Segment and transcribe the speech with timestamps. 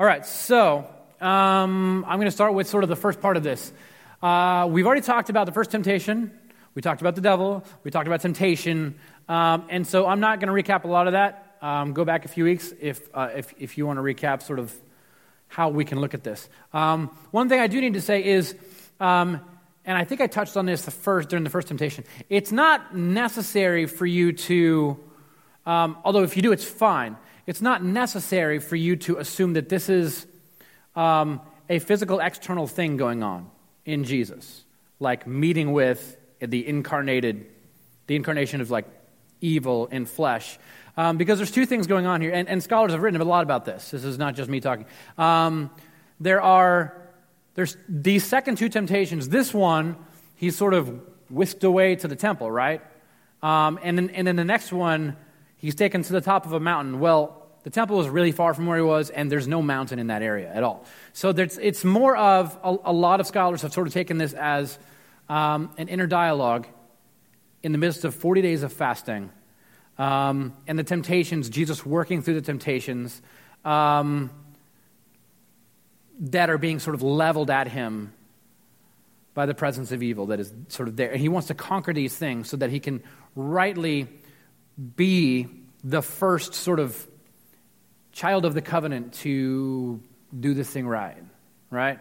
[0.00, 0.88] All right, so
[1.20, 3.72] um, I'm going to start with sort of the first part of this.
[4.22, 6.30] Uh, we've already talked about the first temptation.
[6.76, 7.64] We talked about the devil.
[7.82, 8.96] We talked about temptation.
[9.28, 11.56] Um, and so I'm not going to recap a lot of that.
[11.60, 14.60] Um, go back a few weeks if, uh, if, if you want to recap sort
[14.60, 14.72] of
[15.48, 16.48] how we can look at this.
[16.72, 18.54] Um, one thing I do need to say is,
[19.00, 19.40] um,
[19.84, 22.94] and I think I touched on this the first, during the first temptation, it's not
[22.94, 24.96] necessary for you to,
[25.66, 27.16] um, although if you do, it's fine
[27.48, 30.26] it's not necessary for you to assume that this is
[30.94, 31.40] um,
[31.70, 33.50] a physical external thing going on
[33.86, 34.64] in Jesus,
[35.00, 37.46] like meeting with the incarnated,
[38.06, 38.84] the incarnation of like
[39.40, 40.58] evil in flesh.
[40.94, 43.44] Um, because there's two things going on here, and, and, scholars have written a lot
[43.44, 43.92] about this.
[43.92, 44.84] This is not just me talking.
[45.16, 45.70] Um,
[46.20, 47.00] there are
[47.54, 49.30] there's these second two temptations.
[49.30, 49.96] This one,
[50.36, 52.82] he's sort of whisked away to the temple, right?
[53.42, 55.16] Um, and, then, and then the next one,
[55.56, 57.00] he's taken to the top of a mountain.
[57.00, 60.06] Well, the temple was really far from where he was, and there's no mountain in
[60.06, 60.86] that area at all.
[61.12, 64.78] So it's more of a, a, lot of scholars have sort of taken this as
[65.28, 66.66] um, an inner dialogue
[67.62, 69.30] in the midst of 40 days of fasting
[69.98, 73.20] um, and the temptations, Jesus working through the temptations
[73.66, 74.30] um,
[76.20, 78.14] that are being sort of leveled at him
[79.34, 81.10] by the presence of evil that is sort of there.
[81.10, 83.02] And he wants to conquer these things so that he can
[83.36, 84.08] rightly
[84.96, 85.48] be
[85.84, 87.06] the first sort of
[88.18, 90.00] child of the covenant to
[90.38, 91.22] do this thing right,
[91.70, 92.00] right?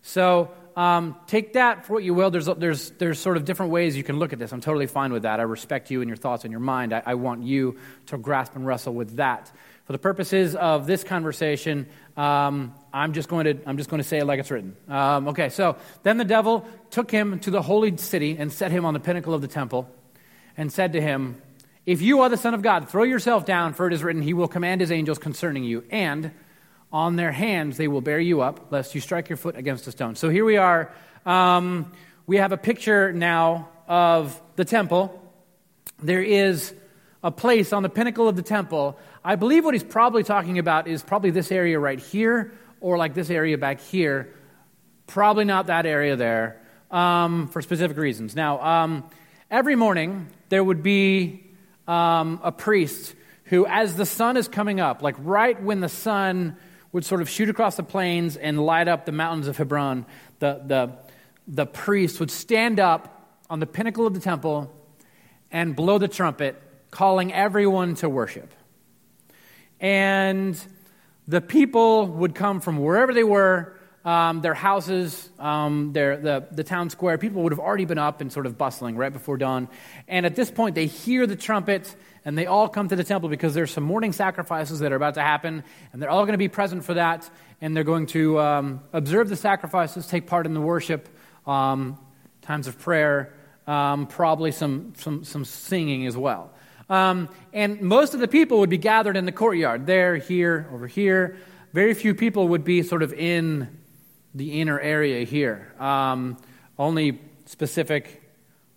[0.00, 2.30] So um, take that for what you will.
[2.30, 4.50] There's, there's, there's sort of different ways you can look at this.
[4.50, 5.40] I'm totally fine with that.
[5.40, 6.94] I respect you and your thoughts and your mind.
[6.94, 9.52] I, I want you to grasp and wrestle with that.
[9.84, 14.08] For the purposes of this conversation, um, I'm, just going to, I'm just going to
[14.08, 14.74] say it like it's written.
[14.88, 18.86] Um, okay, so then the devil took him to the holy city and set him
[18.86, 19.86] on the pinnacle of the temple
[20.56, 21.42] and said to him,
[21.88, 24.34] if you are the Son of God, throw yourself down, for it is written, He
[24.34, 26.32] will command His angels concerning you, and
[26.92, 29.90] on their hands they will bear you up, lest you strike your foot against a
[29.90, 30.14] stone.
[30.14, 30.92] So here we are.
[31.24, 31.90] Um,
[32.26, 35.18] we have a picture now of the temple.
[36.02, 36.74] There is
[37.24, 38.98] a place on the pinnacle of the temple.
[39.24, 42.52] I believe what he's probably talking about is probably this area right here,
[42.82, 44.34] or like this area back here.
[45.06, 46.60] Probably not that area there
[46.90, 48.36] um, for specific reasons.
[48.36, 49.08] Now, um,
[49.50, 51.47] every morning there would be
[51.88, 56.56] um, a priest who, as the sun is coming up, like right when the sun
[56.92, 60.06] would sort of shoot across the plains and light up the mountains of Hebron,
[60.38, 60.92] the, the,
[61.48, 64.72] the priest would stand up on the pinnacle of the temple
[65.50, 66.60] and blow the trumpet,
[66.90, 68.52] calling everyone to worship.
[69.80, 70.62] And
[71.26, 76.64] the people would come from wherever they were um, their houses, um, their, the, the
[76.64, 79.68] town square, people would have already been up and sort of bustling right before dawn.
[80.06, 81.94] And at this point, they hear the trumpet
[82.24, 85.14] and they all come to the temple because there's some morning sacrifices that are about
[85.14, 87.28] to happen, and they're all going to be present for that,
[87.60, 91.08] and they're going to um, observe the sacrifices, take part in the worship,
[91.46, 91.96] um,
[92.42, 93.32] times of prayer,
[93.66, 96.52] um, probably some, some, some singing as well.
[96.90, 100.86] Um, and most of the people would be gathered in the courtyard, there, here, over
[100.86, 101.38] here.
[101.72, 103.68] Very few people would be sort of in
[104.38, 105.74] the inner area here.
[105.78, 106.38] Um,
[106.78, 108.22] only specific,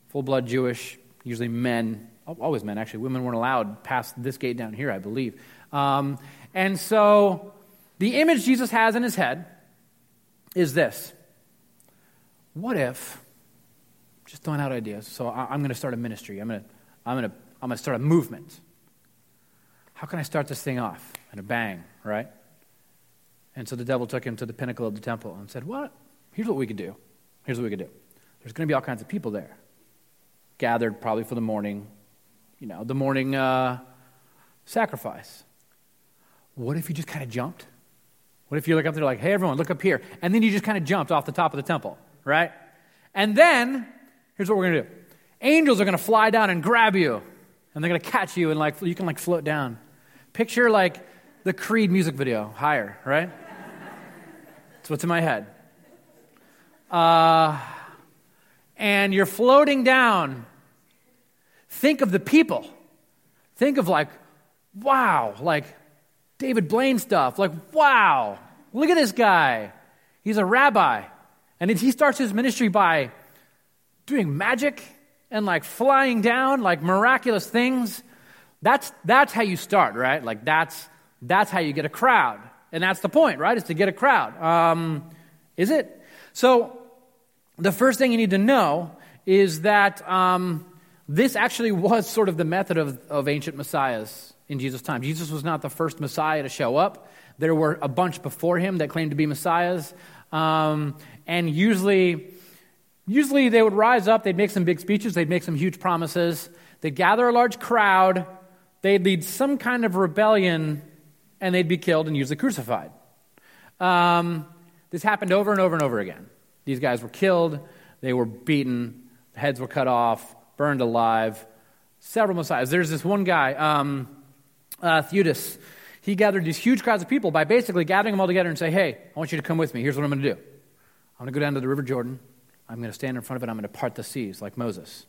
[0.09, 4.73] full blood Jewish, usually men, always men actually, women weren't allowed past this gate down
[4.73, 5.39] here, I believe.
[5.71, 6.17] Um,
[6.53, 7.53] and so
[7.99, 9.45] the image Jesus has in his head
[10.55, 11.13] is this
[12.53, 13.23] What if,
[14.25, 16.65] just throwing out ideas, so I, am going to start a ministry, I'm going to,
[17.05, 18.59] I'm going to, I'm going to start a movement.
[19.93, 21.13] How can I start this thing off?
[21.29, 22.27] And a bang, right?
[23.55, 25.91] And so the devil took him to the pinnacle of the temple and said, What?
[26.31, 26.95] Here's what we could do.
[27.43, 27.89] Here's what we could do.
[28.41, 29.57] There's going to be all kinds of people there,
[30.57, 31.87] gathered probably for the morning,
[32.59, 33.79] you know, the morning uh,
[34.65, 35.43] sacrifice.
[36.55, 37.65] What if you just kind of jumped?
[38.47, 40.01] What if you look up there like, hey, everyone, look up here.
[40.21, 42.51] And then you just kind of jumped off the top of the temple, right?
[43.13, 43.87] And then,
[44.35, 44.95] here's what we're going to do
[45.41, 47.21] angels are going to fly down and grab you,
[47.73, 49.79] and they're going to catch you, and like you can like float down.
[50.33, 51.05] Picture like
[51.43, 53.29] the Creed music video, higher, right?
[54.75, 55.47] That's what's in my head.
[56.89, 57.59] Uh,
[58.77, 60.45] and you're floating down.
[61.69, 62.65] Think of the people.
[63.55, 64.09] Think of like,
[64.75, 65.65] wow, like
[66.37, 67.39] David Blaine stuff.
[67.39, 68.37] Like, wow,
[68.73, 69.71] look at this guy.
[70.23, 71.03] He's a rabbi.
[71.59, 73.11] And he starts his ministry by
[74.05, 74.83] doing magic
[75.29, 78.03] and like flying down, like miraculous things.
[78.61, 80.23] That's, that's how you start, right?
[80.23, 80.87] Like, that's,
[81.21, 82.39] that's how you get a crowd.
[82.71, 83.57] And that's the point, right?
[83.57, 84.41] Is to get a crowd.
[84.41, 85.09] Um,
[85.57, 86.01] is it?
[86.33, 86.77] So,
[87.57, 88.91] the first thing you need to know
[89.25, 90.65] is that um,
[91.07, 95.01] this actually was sort of the method of, of ancient messiahs in Jesus' time.
[95.01, 97.09] Jesus was not the first Messiah to show up.
[97.37, 99.93] There were a bunch before him that claimed to be messiahs.
[100.31, 100.97] Um,
[101.27, 102.33] and usually,
[103.07, 106.49] usually they would rise up, they'd make some big speeches, they'd make some huge promises,
[106.81, 108.25] they'd gather a large crowd,
[108.81, 110.81] they'd lead some kind of rebellion,
[111.41, 112.91] and they'd be killed and usually crucified.
[113.79, 114.45] Um,
[114.91, 116.29] this happened over and over and over again.
[116.63, 117.59] These guys were killed,
[117.99, 121.45] they were beaten, heads were cut off, burned alive.
[121.99, 122.69] Several messiahs.
[122.69, 124.07] There's this one guy, um,
[124.81, 125.57] uh, Theudas.
[126.01, 128.71] He gathered these huge crowds of people by basically gathering them all together and say,
[128.71, 129.83] "Hey, I want you to come with me.
[129.83, 130.39] Here's what I'm going to do.
[131.19, 132.19] I'm going to go down to the River Jordan.
[132.67, 133.51] I'm going to stand in front of it.
[133.51, 135.05] I'm going to part the seas like Moses,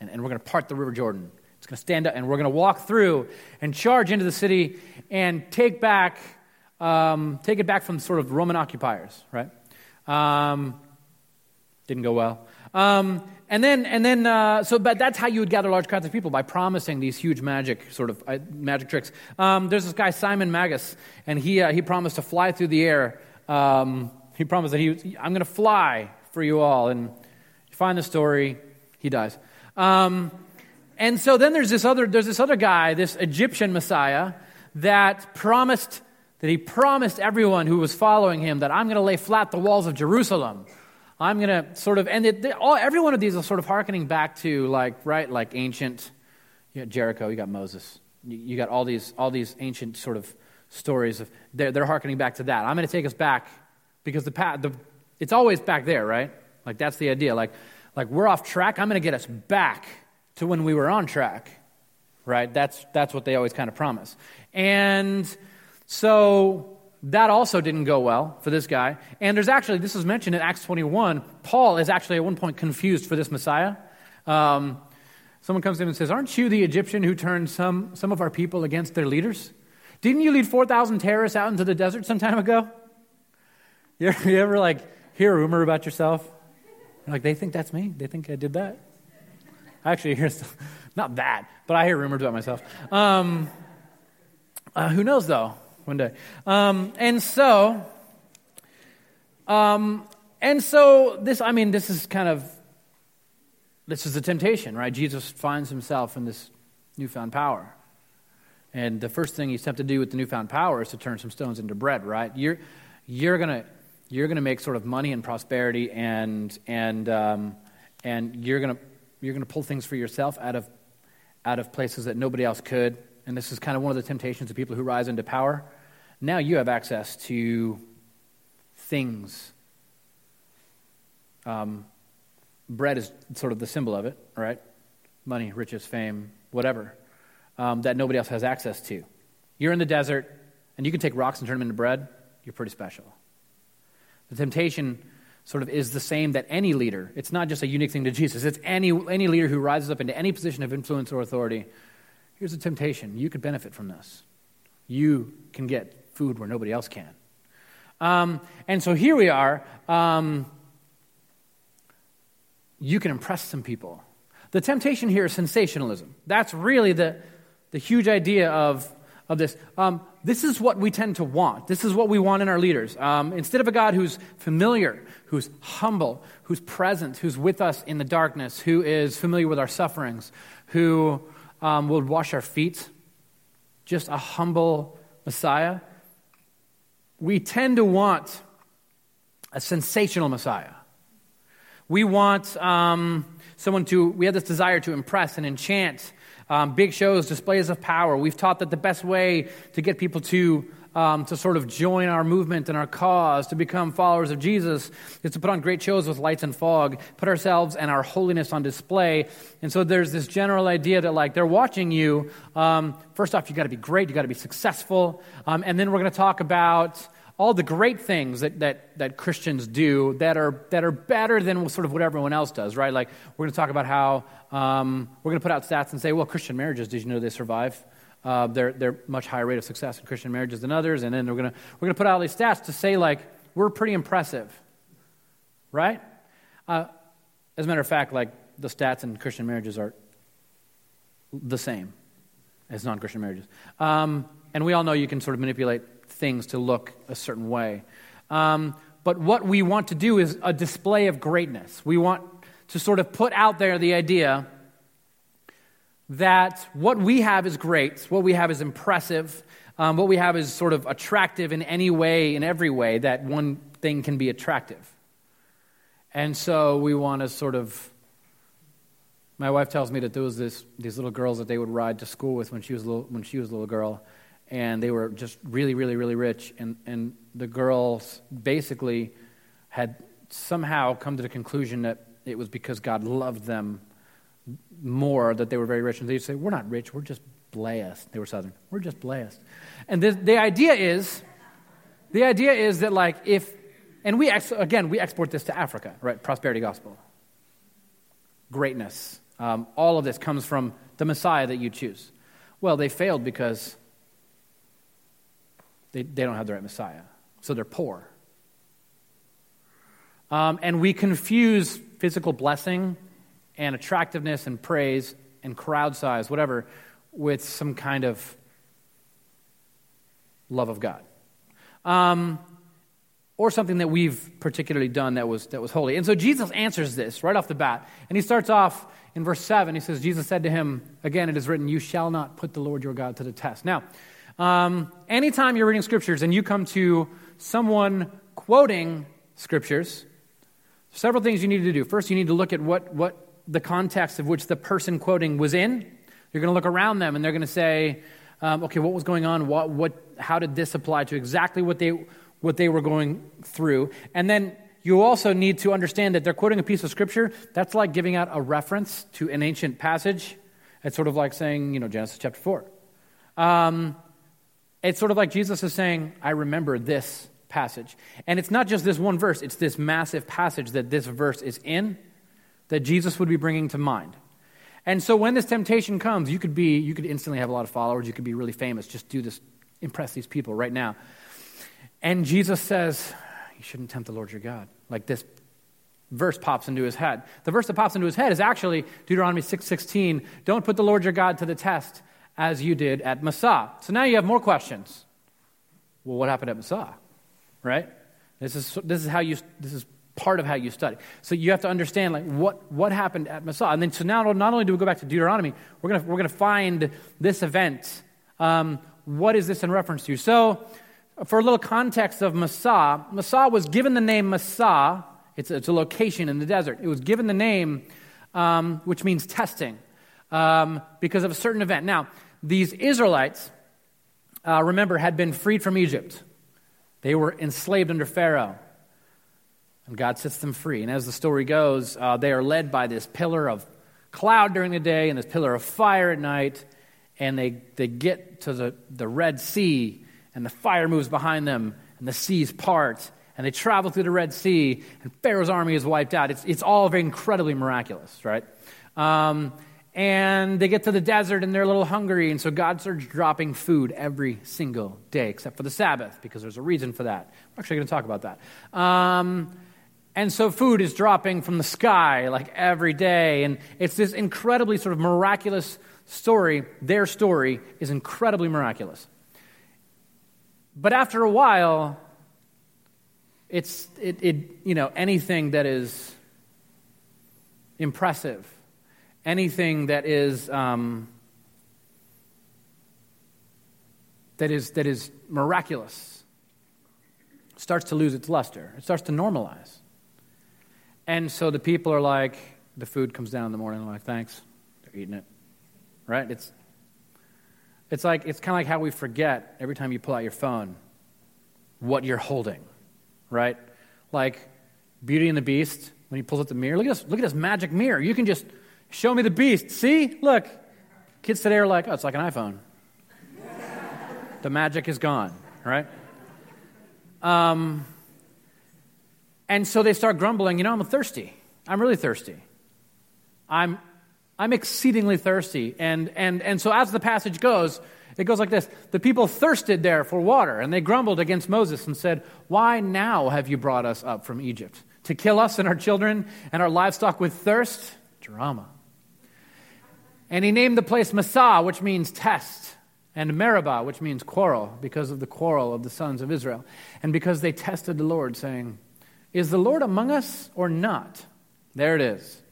[0.00, 1.30] and, and we're going to part the River Jordan.
[1.64, 3.26] It's going to stand up, and we're going to walk through
[3.62, 4.80] and charge into the city
[5.10, 6.18] and take back,
[6.78, 9.48] um, take it back from sort of Roman occupiers, right?
[10.06, 10.78] Um,
[11.86, 12.46] didn't go well.
[12.74, 16.04] Um, and then, and then uh, so, but that's how you would gather large crowds
[16.04, 19.10] of people by promising these huge magic sort of uh, magic tricks.
[19.38, 20.96] Um, there's this guy Simon Magus,
[21.26, 23.22] and he uh, he promised to fly through the air.
[23.48, 27.96] Um, he promised that he, I'm going to fly for you all, and you find
[27.96, 28.58] the story,
[28.98, 29.38] he dies.
[29.78, 30.30] Um,
[30.98, 34.34] and so then there's this other there's this other guy, this Egyptian Messiah,
[34.76, 36.02] that promised
[36.44, 39.58] that he promised everyone who was following him that I'm going to lay flat the
[39.58, 40.66] walls of Jerusalem.
[41.18, 43.64] I'm going to sort of, and it, all, every one of these is sort of
[43.64, 46.10] harkening back to like, right, like ancient,
[46.74, 50.34] you Jericho, you got Moses, you, you got all these, all these ancient sort of
[50.68, 52.66] stories of, they're, they're harkening back to that.
[52.66, 53.48] I'm going to take us back
[54.02, 54.72] because the, the,
[55.20, 56.30] it's always back there, right?
[56.66, 57.34] Like that's the idea.
[57.34, 57.52] Like,
[57.96, 58.78] like we're off track.
[58.78, 59.86] I'm going to get us back
[60.36, 61.50] to when we were on track,
[62.24, 62.52] right?
[62.52, 64.16] That's, that's what they always kind of promise.
[64.52, 65.28] And
[65.86, 68.96] so that also didn't go well for this guy.
[69.20, 72.56] And there's actually, this is mentioned in Acts 21, Paul is actually at one point
[72.56, 73.76] confused for this Messiah.
[74.26, 74.78] Um,
[75.42, 78.20] someone comes to him and says, Aren't you the Egyptian who turned some, some of
[78.20, 79.52] our people against their leaders?
[80.00, 82.68] Didn't you lead 4,000 terrorists out into the desert some time ago?
[83.96, 84.80] You ever, you ever like
[85.16, 86.28] hear a rumor about yourself?
[87.06, 87.94] You're like, they think that's me.
[87.96, 88.83] They think I did that.
[89.84, 90.30] I actually hear,
[90.96, 92.62] not that, but I hear rumors about myself.
[92.92, 93.50] Um,
[94.74, 95.54] uh, who knows though?
[95.86, 96.12] one day.
[96.46, 97.84] Um, and so,
[99.46, 100.06] um,
[100.40, 102.50] and so this, I mean, this is kind of,
[103.86, 104.92] this is the temptation, right?
[104.92, 106.50] Jesus finds himself in this
[106.96, 107.74] newfound power.
[108.72, 111.18] And the first thing he's tempted to do with the newfound power is to turn
[111.18, 112.36] some stones into bread, right?
[112.36, 112.58] You're,
[113.06, 113.64] you're going to
[114.10, 117.56] you're going to make sort of money and prosperity and and um,
[118.04, 118.82] and you're going to
[119.20, 120.68] you're going to pull things for yourself out of
[121.44, 122.96] out of places that nobody else could
[123.26, 125.64] and this is kind of one of the temptations of people who rise into power
[126.20, 127.78] now you have access to
[128.76, 129.52] things.
[131.46, 131.86] Um,
[132.68, 134.60] bread is sort of the symbol of it, right?
[135.26, 136.94] Money, riches, fame, whatever,
[137.58, 139.04] um, that nobody else has access to.
[139.58, 140.30] You're in the desert,
[140.76, 142.08] and you can take rocks and turn them into bread.
[142.44, 143.04] You're pretty special.
[144.30, 144.98] The temptation
[145.44, 148.10] sort of is the same that any leader, it's not just a unique thing to
[148.10, 151.66] Jesus, it's any, any leader who rises up into any position of influence or authority.
[152.36, 153.18] Here's a temptation.
[153.18, 154.22] You could benefit from this.
[154.86, 157.08] You can get food where nobody else can.
[158.00, 159.64] Um, and so here we are.
[159.88, 160.46] Um,
[162.80, 164.02] you can impress some people.
[164.50, 166.14] The temptation here is sensationalism.
[166.26, 167.16] That's really the,
[167.70, 168.90] the huge idea of,
[169.28, 169.56] of this.
[169.76, 171.66] Um, this is what we tend to want.
[171.66, 172.96] This is what we want in our leaders.
[172.96, 177.98] Um, instead of a God who's familiar, who's humble, who's present, who's with us in
[177.98, 180.32] the darkness, who is familiar with our sufferings,
[180.68, 181.22] who
[181.62, 182.88] um, will wash our feet,
[183.84, 185.80] just a humble Messiah
[187.24, 188.42] we tend to want
[189.52, 190.72] a sensational Messiah.
[191.88, 193.24] We want um,
[193.56, 196.12] someone to, we have this desire to impress and enchant.
[196.48, 198.16] Um, big shows, displays of power.
[198.16, 202.08] We've taught that the best way to get people to, um, to sort of join
[202.08, 204.90] our movement and our cause, to become followers of Jesus,
[205.22, 208.52] is to put on great shows with lights and fog, put ourselves and our holiness
[208.52, 209.26] on display.
[209.62, 212.30] And so there's this general idea that, like, they're watching you.
[212.54, 215.22] Um, first off, you got to be great, you got to be successful.
[215.46, 219.16] Um, and then we're going to talk about all the great things that, that, that
[219.16, 222.92] Christians do that are, that are better than sort of what everyone else does, right?
[222.92, 226.00] Like, we're going to talk about how um, we're going to put out stats and
[226.00, 227.82] say, well, Christian marriages, did you know they survive?
[228.22, 231.02] Uh, they're, they're much higher rate of success in Christian marriages than others.
[231.02, 233.18] And then we're going we're to put out all these stats to say, like,
[233.54, 234.52] we're pretty impressive,
[235.72, 236.00] right?
[236.68, 236.86] Uh,
[237.56, 239.92] as a matter of fact, like, the stats in Christian marriages are
[241.32, 241.92] the same
[242.70, 243.46] as non Christian marriages.
[243.80, 245.82] Um, and we all know you can sort of manipulate
[246.24, 247.82] things to look a certain way.
[248.30, 251.82] Um, but what we want to do is a display of greatness.
[251.84, 252.22] We want
[252.68, 254.46] to sort of put out there the idea
[256.08, 259.42] that what we have is great, what we have is impressive,
[259.76, 263.24] um, what we have is sort of attractive in any way, in every way, that
[263.24, 264.82] one thing can be attractive.
[266.14, 267.90] And so we want to sort of.
[269.36, 271.98] My wife tells me that there was this, these little girls that they would ride
[271.98, 274.00] to school with when she was little, when she was a little girl,
[274.50, 276.54] and they were just really, really, really rich.
[276.58, 279.14] And, and the girls basically
[279.68, 279.96] had
[280.28, 283.80] somehow come to the conclusion that it was because God loved them
[284.82, 286.00] more that they were very rich.
[286.00, 288.12] And they'd say, We're not rich, we're just blessed.
[288.12, 288.52] They were Southern.
[288.70, 289.40] We're just blessed.
[289.88, 291.22] And the, the idea is,
[292.10, 293.50] the idea is that, like, if,
[294.04, 296.22] and we, ex, again, we export this to Africa, right?
[296.22, 296.96] Prosperity gospel.
[298.52, 299.20] Greatness.
[299.38, 302.12] Um, all of this comes from the Messiah that you choose.
[302.60, 303.76] Well, they failed because
[305.94, 307.02] they, they don't have the right Messiah.
[307.40, 308.08] So they're poor.
[310.30, 312.96] Um, and we confuse physical blessing
[313.56, 316.66] and attractiveness and praise and crowd size, whatever,
[317.12, 318.36] with some kind of
[320.50, 321.04] love of God.
[321.84, 322.40] Um,
[323.36, 325.94] or something that we've particularly done that was, that was holy.
[325.94, 327.88] And so Jesus answers this right off the bat.
[328.08, 328.84] And he starts off
[329.14, 329.76] in verse 7.
[329.76, 332.60] He says, Jesus said to him, Again, it is written, You shall not put the
[332.60, 333.64] Lord your God to the test.
[333.64, 333.84] Now,
[334.38, 340.06] um, anytime you're reading scriptures and you come to someone quoting scriptures,
[340.90, 341.84] several things you need to do.
[341.84, 345.38] First, you need to look at what, what the context of which the person quoting
[345.38, 345.82] was in.
[346.32, 348.02] You're going to look around them and they're going to say,
[348.42, 349.46] um, okay, what was going on?
[349.46, 351.90] What, what, how did this apply to exactly what they,
[352.40, 353.90] what they were going through?
[354.14, 357.32] And then you also need to understand that they're quoting a piece of scripture.
[357.54, 360.36] That's like giving out a reference to an ancient passage.
[360.82, 362.64] It's sort of like saying, you know, Genesis chapter 4.
[363.36, 363.96] Um,
[364.84, 367.96] it's sort of like Jesus is saying, I remember this passage.
[368.26, 371.58] And it's not just this one verse, it's this massive passage that this verse is
[371.64, 371.96] in
[372.68, 374.14] that Jesus would be bringing to mind.
[374.84, 377.64] And so when this temptation comes, you could be you could instantly have a lot
[377.64, 379.40] of followers, you could be really famous, just do this
[379.80, 380.96] impress these people right now.
[382.02, 383.12] And Jesus says,
[383.56, 384.68] you shouldn't tempt the Lord your God.
[384.90, 385.24] Like this
[386.10, 387.22] verse pops into his head.
[387.44, 391.04] The verse that pops into his head is actually Deuteronomy 6:16, don't put the Lord
[391.04, 392.02] your God to the test
[392.36, 393.72] as you did at Massah.
[393.80, 395.04] So now you have more questions.
[396.04, 396.94] Well, what happened at Massah?
[397.62, 397.88] Right?
[398.40, 399.86] This is this is how you this is
[400.16, 400.96] part of how you study.
[401.22, 403.66] So you have to understand like what, what happened at Massah.
[403.66, 406.16] And then so now not only do we go back to Deuteronomy, we're gonna we're
[406.16, 408.02] gonna find this event.
[408.38, 410.16] Um, what is this in reference to?
[410.16, 410.66] So
[411.24, 415.04] for a little context of Massah, Massah was given the name Massah.
[415.36, 416.78] It's, it's a location in the desert.
[416.82, 417.82] It was given the name,
[418.34, 419.78] um, which means testing,
[420.30, 421.86] um, because of a certain event.
[421.86, 422.08] Now,
[422.44, 423.50] these Israelites,
[424.46, 426.22] uh, remember, had been freed from Egypt.
[427.00, 428.58] They were enslaved under Pharaoh.
[429.86, 430.82] And God sets them free.
[430.82, 433.66] And as the story goes, uh, they are led by this pillar of
[434.10, 436.62] cloud during the day and this pillar of fire at night.
[437.18, 441.74] And they, they get to the, the Red Sea, and the fire moves behind them,
[441.98, 443.10] and the seas part.
[443.38, 446.30] And they travel through the Red Sea, and Pharaoh's army is wiped out.
[446.30, 448.44] It's, it's all very incredibly miraculous, right?
[448.96, 449.52] Um,
[449.94, 453.06] and they get to the desert and they're a little hungry, and so God starts
[453.06, 457.32] dropping food every single day, except for the Sabbath, because there's a reason for that.
[457.56, 458.78] We're actually going to talk about that.
[458.78, 459.56] Um,
[460.16, 463.44] and so food is dropping from the sky like every day.
[463.44, 466.64] And it's this incredibly sort of miraculous story.
[466.82, 469.06] Their story is incredibly miraculous.
[470.76, 471.98] But after a while,
[473.48, 476.14] it's, it, it, you know, anything that is
[477.78, 478.46] impressive,
[479.24, 481.08] anything that is, um,
[484.36, 486.24] that is, that is miraculous
[487.56, 488.74] starts to lose its luster.
[488.76, 489.78] It starts to normalize.
[491.06, 492.36] And so the people are like,
[492.76, 494.40] the food comes down in the morning, they're like, thanks.
[494.82, 495.24] They're eating it.
[496.06, 496.30] Right?
[496.30, 496.52] It's,
[497.90, 500.32] it's like, it's kind of like how we forget every time you pull out your
[500.32, 500.76] phone
[501.80, 502.64] what you're holding.
[503.30, 503.56] Right?
[504.12, 504.48] Like
[505.04, 507.22] Beauty and the Beast, when he pulls out the mirror, look at this, look at
[507.22, 508.00] this magic mirror.
[508.00, 508.44] You can just
[508.90, 509.70] show me the beast.
[509.70, 510.18] See?
[510.20, 510.46] Look.
[511.22, 512.58] Kids today are like, oh, it's like an iPhone.
[514.42, 515.32] the magic is gone,
[515.64, 515.86] right?
[517.22, 517.86] Um,
[519.48, 521.32] and so they start grumbling, you know, I'm thirsty.
[521.66, 522.36] I'm really thirsty.
[523.48, 523.78] I'm,
[524.38, 525.74] I'm exceedingly thirsty.
[525.78, 527.80] And, and, and so as the passage goes,
[528.16, 531.86] it goes like this The people thirsted there for water, and they grumbled against Moses
[531.86, 534.80] and said, Why now have you brought us up from Egypt?
[535.04, 537.92] To kill us and our children and our livestock with thirst?
[538.20, 538.66] Drama.
[540.30, 542.74] And he named the place Massah, which means test,
[543.14, 546.64] and Meribah, which means quarrel, because of the quarrel of the sons of Israel,
[547.02, 548.78] and because they tested the Lord, saying,
[549.32, 551.24] is the Lord among us or not?
[551.74, 552.42] There it is.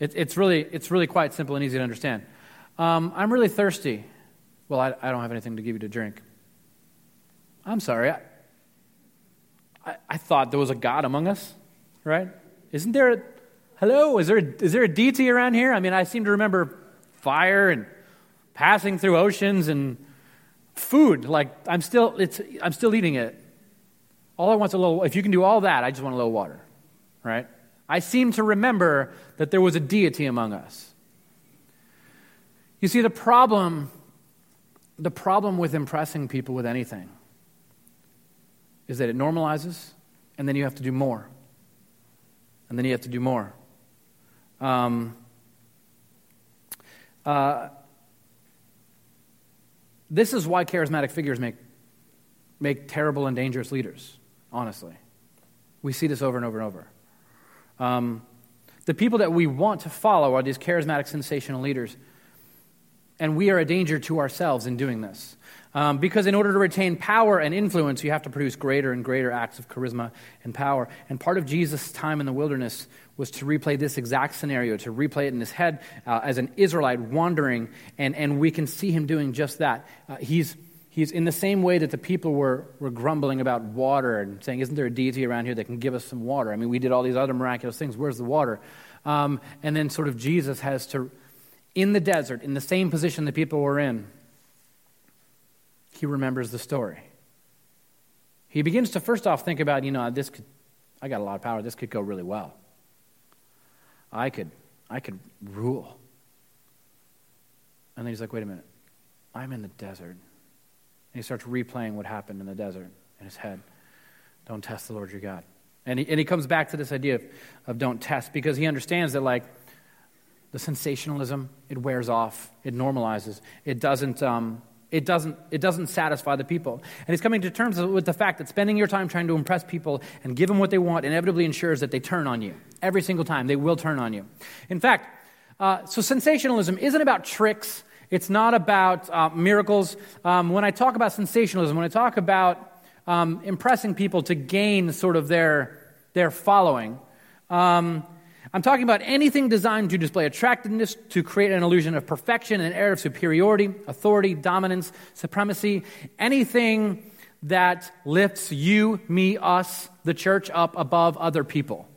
[0.00, 2.26] It, it's, really, it's really quite simple and easy to understand.
[2.78, 4.04] Um, I'm really thirsty.
[4.68, 6.20] Well, I, I don't have anything to give you to drink.
[7.64, 8.10] I'm sorry.
[8.10, 8.20] I,
[9.86, 11.54] I, I thought there was a God among us,
[12.02, 12.28] right?
[12.72, 13.22] Isn't there a,
[13.84, 14.18] hello?
[14.18, 15.72] Is there, a, is there a deity around here?
[15.74, 16.78] I mean, I seem to remember
[17.12, 17.84] fire and
[18.54, 19.98] passing through oceans and
[20.74, 21.26] food.
[21.26, 23.38] Like, I'm still, it's, I'm still eating it.
[24.38, 26.14] All I want is a little, if you can do all that, I just want
[26.14, 26.60] a little water,
[27.22, 27.46] right?
[27.86, 30.94] I seem to remember that there was a deity among us.
[32.80, 33.90] You see, the problem,
[34.98, 37.10] the problem with impressing people with anything
[38.88, 39.90] is that it normalizes,
[40.38, 41.28] and then you have to do more.
[42.70, 43.52] And then you have to do more.
[44.64, 45.14] Um,
[47.26, 47.68] uh,
[50.10, 51.56] this is why charismatic figures make,
[52.60, 54.16] make terrible and dangerous leaders,
[54.50, 54.94] honestly.
[55.82, 56.86] We see this over and over and over.
[57.78, 58.22] Um,
[58.86, 61.94] the people that we want to follow are these charismatic, sensational leaders.
[63.20, 65.36] And we are a danger to ourselves in doing this.
[65.74, 69.04] Um, because in order to retain power and influence, you have to produce greater and
[69.04, 70.88] greater acts of charisma and power.
[71.08, 74.92] And part of Jesus' time in the wilderness was to replay this exact scenario, to
[74.92, 77.68] replay it in his head uh, as an Israelite wandering.
[77.96, 79.86] And, and we can see him doing just that.
[80.08, 80.56] Uh, he's,
[80.90, 84.60] he's in the same way that the people were, were grumbling about water and saying,
[84.60, 86.52] Isn't there a deity around here that can give us some water?
[86.52, 87.96] I mean, we did all these other miraculous things.
[87.96, 88.60] Where's the water?
[89.04, 91.10] Um, and then, sort of, Jesus has to,
[91.74, 94.06] in the desert, in the same position the people were in,
[95.92, 97.00] he remembers the story.
[98.48, 100.44] He begins to first off think about, you know, this could,
[101.02, 101.60] I got a lot of power.
[101.60, 102.54] This could go really well.
[104.14, 104.50] I could,
[104.88, 105.98] I could rule.
[107.96, 108.64] And then he's like, wait a minute.
[109.34, 110.10] I'm in the desert.
[110.10, 110.18] And
[111.12, 113.60] he starts replaying what happened in the desert in his head.
[114.46, 115.42] Don't test the Lord your God.
[115.84, 117.24] And he, and he comes back to this idea of,
[117.66, 119.44] of don't test because he understands that, like,
[120.52, 123.40] the sensationalism, it wears off, it normalizes.
[123.64, 124.62] It doesn't, um,
[124.94, 126.80] it doesn't, it doesn't satisfy the people.
[127.00, 129.64] And he's coming to terms with the fact that spending your time trying to impress
[129.64, 132.54] people and give them what they want inevitably ensures that they turn on you.
[132.80, 134.24] Every single time, they will turn on you.
[134.68, 135.08] In fact,
[135.58, 139.96] uh, so sensationalism isn't about tricks, it's not about uh, miracles.
[140.24, 144.92] Um, when I talk about sensationalism, when I talk about um, impressing people to gain
[144.92, 145.76] sort of their,
[146.12, 147.00] their following,
[147.50, 148.06] um,
[148.54, 152.72] I'm talking about anything designed to display attractiveness, to create an illusion of perfection, an
[152.72, 155.82] air of superiority, authority, dominance, supremacy,
[156.20, 157.10] anything
[157.42, 161.88] that lifts you, me, us, the church up above other people.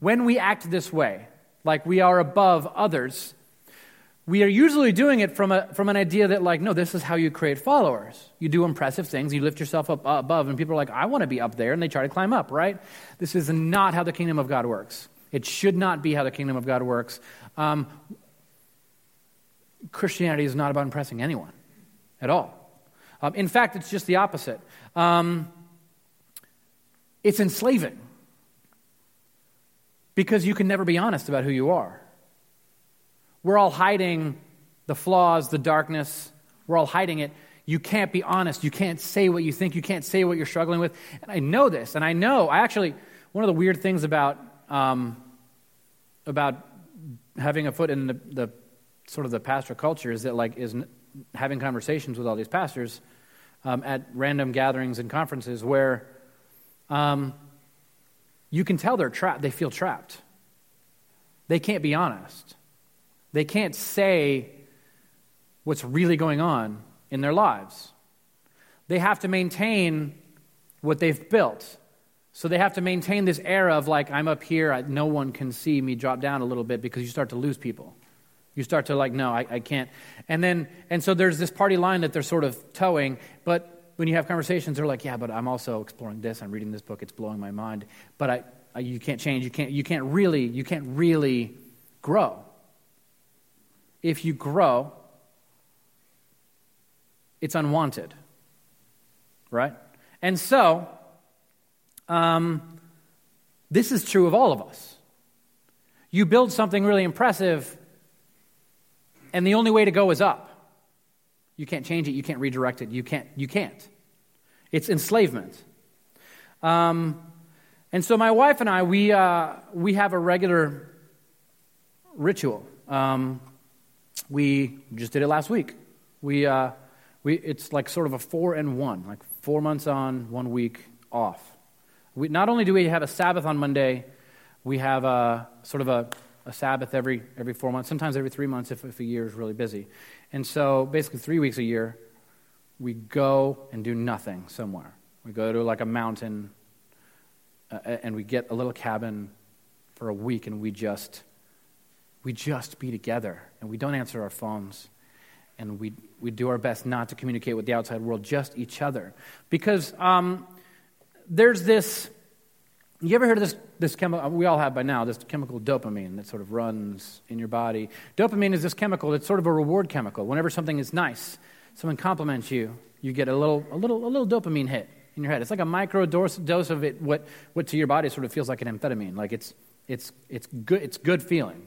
[0.00, 1.28] When we act this way,
[1.64, 3.34] like we are above others,
[4.26, 7.02] we are usually doing it from, a, from an idea that, like, no, this is
[7.02, 8.30] how you create followers.
[8.38, 11.20] You do impressive things, you lift yourself up above, and people are like, I want
[11.20, 12.78] to be up there, and they try to climb up, right?
[13.18, 15.10] This is not how the kingdom of God works.
[15.34, 17.18] It should not be how the kingdom of God works.
[17.56, 17.88] Um,
[19.90, 21.52] Christianity is not about impressing anyone
[22.20, 22.54] at all.
[23.20, 24.60] Um, in fact, it's just the opposite.
[24.94, 25.52] Um,
[27.24, 27.98] it's enslaving
[30.14, 32.00] because you can never be honest about who you are.
[33.42, 34.38] We're all hiding
[34.86, 36.30] the flaws, the darkness.
[36.68, 37.32] We're all hiding it.
[37.66, 38.62] You can't be honest.
[38.62, 39.74] You can't say what you think.
[39.74, 40.96] You can't say what you're struggling with.
[41.22, 41.96] And I know this.
[41.96, 42.94] And I know, I actually,
[43.32, 45.16] one of the weird things about um,
[46.26, 46.66] about
[47.38, 48.48] having a foot in the, the
[49.06, 50.74] sort of the pastor culture is that like is
[51.34, 53.00] having conversations with all these pastors
[53.64, 56.06] um, at random gatherings and conferences where
[56.90, 57.34] um,
[58.50, 60.18] you can tell they're trapped they feel trapped.
[61.48, 62.56] They can't be honest.
[63.32, 64.50] They can't say
[65.64, 67.92] what's really going on in their lives.
[68.88, 70.14] They have to maintain
[70.80, 71.78] what they've built
[72.36, 75.52] so they have to maintain this air of like, I'm up here, no one can
[75.52, 77.94] see me drop down a little bit because you start to lose people.
[78.56, 79.88] You start to like, no, I, I can't.
[80.28, 84.08] And then, and so there's this party line that they're sort of toeing, but when
[84.08, 86.42] you have conversations, they're like, yeah, but I'm also exploring this.
[86.42, 87.02] I'm reading this book.
[87.02, 87.84] It's blowing my mind.
[88.18, 88.44] But I,
[88.74, 89.44] I, you can't change.
[89.44, 91.54] You can't, you can't really, you can't really
[92.02, 92.44] grow.
[94.02, 94.92] If you grow,
[97.40, 98.12] it's unwanted.
[99.52, 99.74] Right?
[100.20, 100.88] And so,
[102.08, 102.78] um,
[103.70, 104.96] this is true of all of us.
[106.10, 107.76] You build something really impressive,
[109.32, 110.50] and the only way to go is up.
[111.56, 113.28] You can't change it, you can't redirect it, you can't.
[113.36, 113.88] You can't.
[114.72, 115.56] It's enslavement.
[116.62, 117.20] Um,
[117.92, 120.88] and so my wife and I, we, uh, we have a regular
[122.16, 122.66] ritual.
[122.88, 123.40] Um,
[124.28, 125.74] we just did it last week.
[126.22, 126.72] We, uh,
[127.22, 130.84] we, it's like sort of a four and one, like four months on, one week
[131.12, 131.53] off.
[132.14, 134.04] We, not only do we have a Sabbath on Monday,
[134.62, 136.08] we have a sort of a
[136.46, 139.34] a Sabbath every, every four months, sometimes every three months if, if a year is
[139.34, 139.86] really busy.
[140.32, 141.98] And so basically, three weeks a year,
[142.78, 144.94] we go and do nothing somewhere.
[145.24, 146.50] We go to like a mountain
[147.70, 149.30] uh, and we get a little cabin
[149.94, 151.22] for a week and we just
[152.24, 154.88] we just be together and we don't answer our phones
[155.58, 158.82] and we, we do our best not to communicate with the outside world, just each
[158.82, 159.14] other.
[159.50, 160.46] Because um,
[161.28, 162.10] there's this
[163.04, 164.30] you ever heard of this, this chemical?
[164.30, 167.90] We all have by now this chemical dopamine that sort of runs in your body.
[168.16, 170.26] Dopamine is this chemical that's sort of a reward chemical.
[170.26, 171.36] Whenever something is nice,
[171.74, 175.30] someone compliments you, you get a little, a little, a little dopamine hit in your
[175.30, 175.42] head.
[175.42, 178.32] It's like a micro dose, dose of it, what, what to your body sort of
[178.32, 179.16] feels like an amphetamine.
[179.16, 179.52] Like it's,
[179.86, 181.66] it's, it's, good, it's good feeling.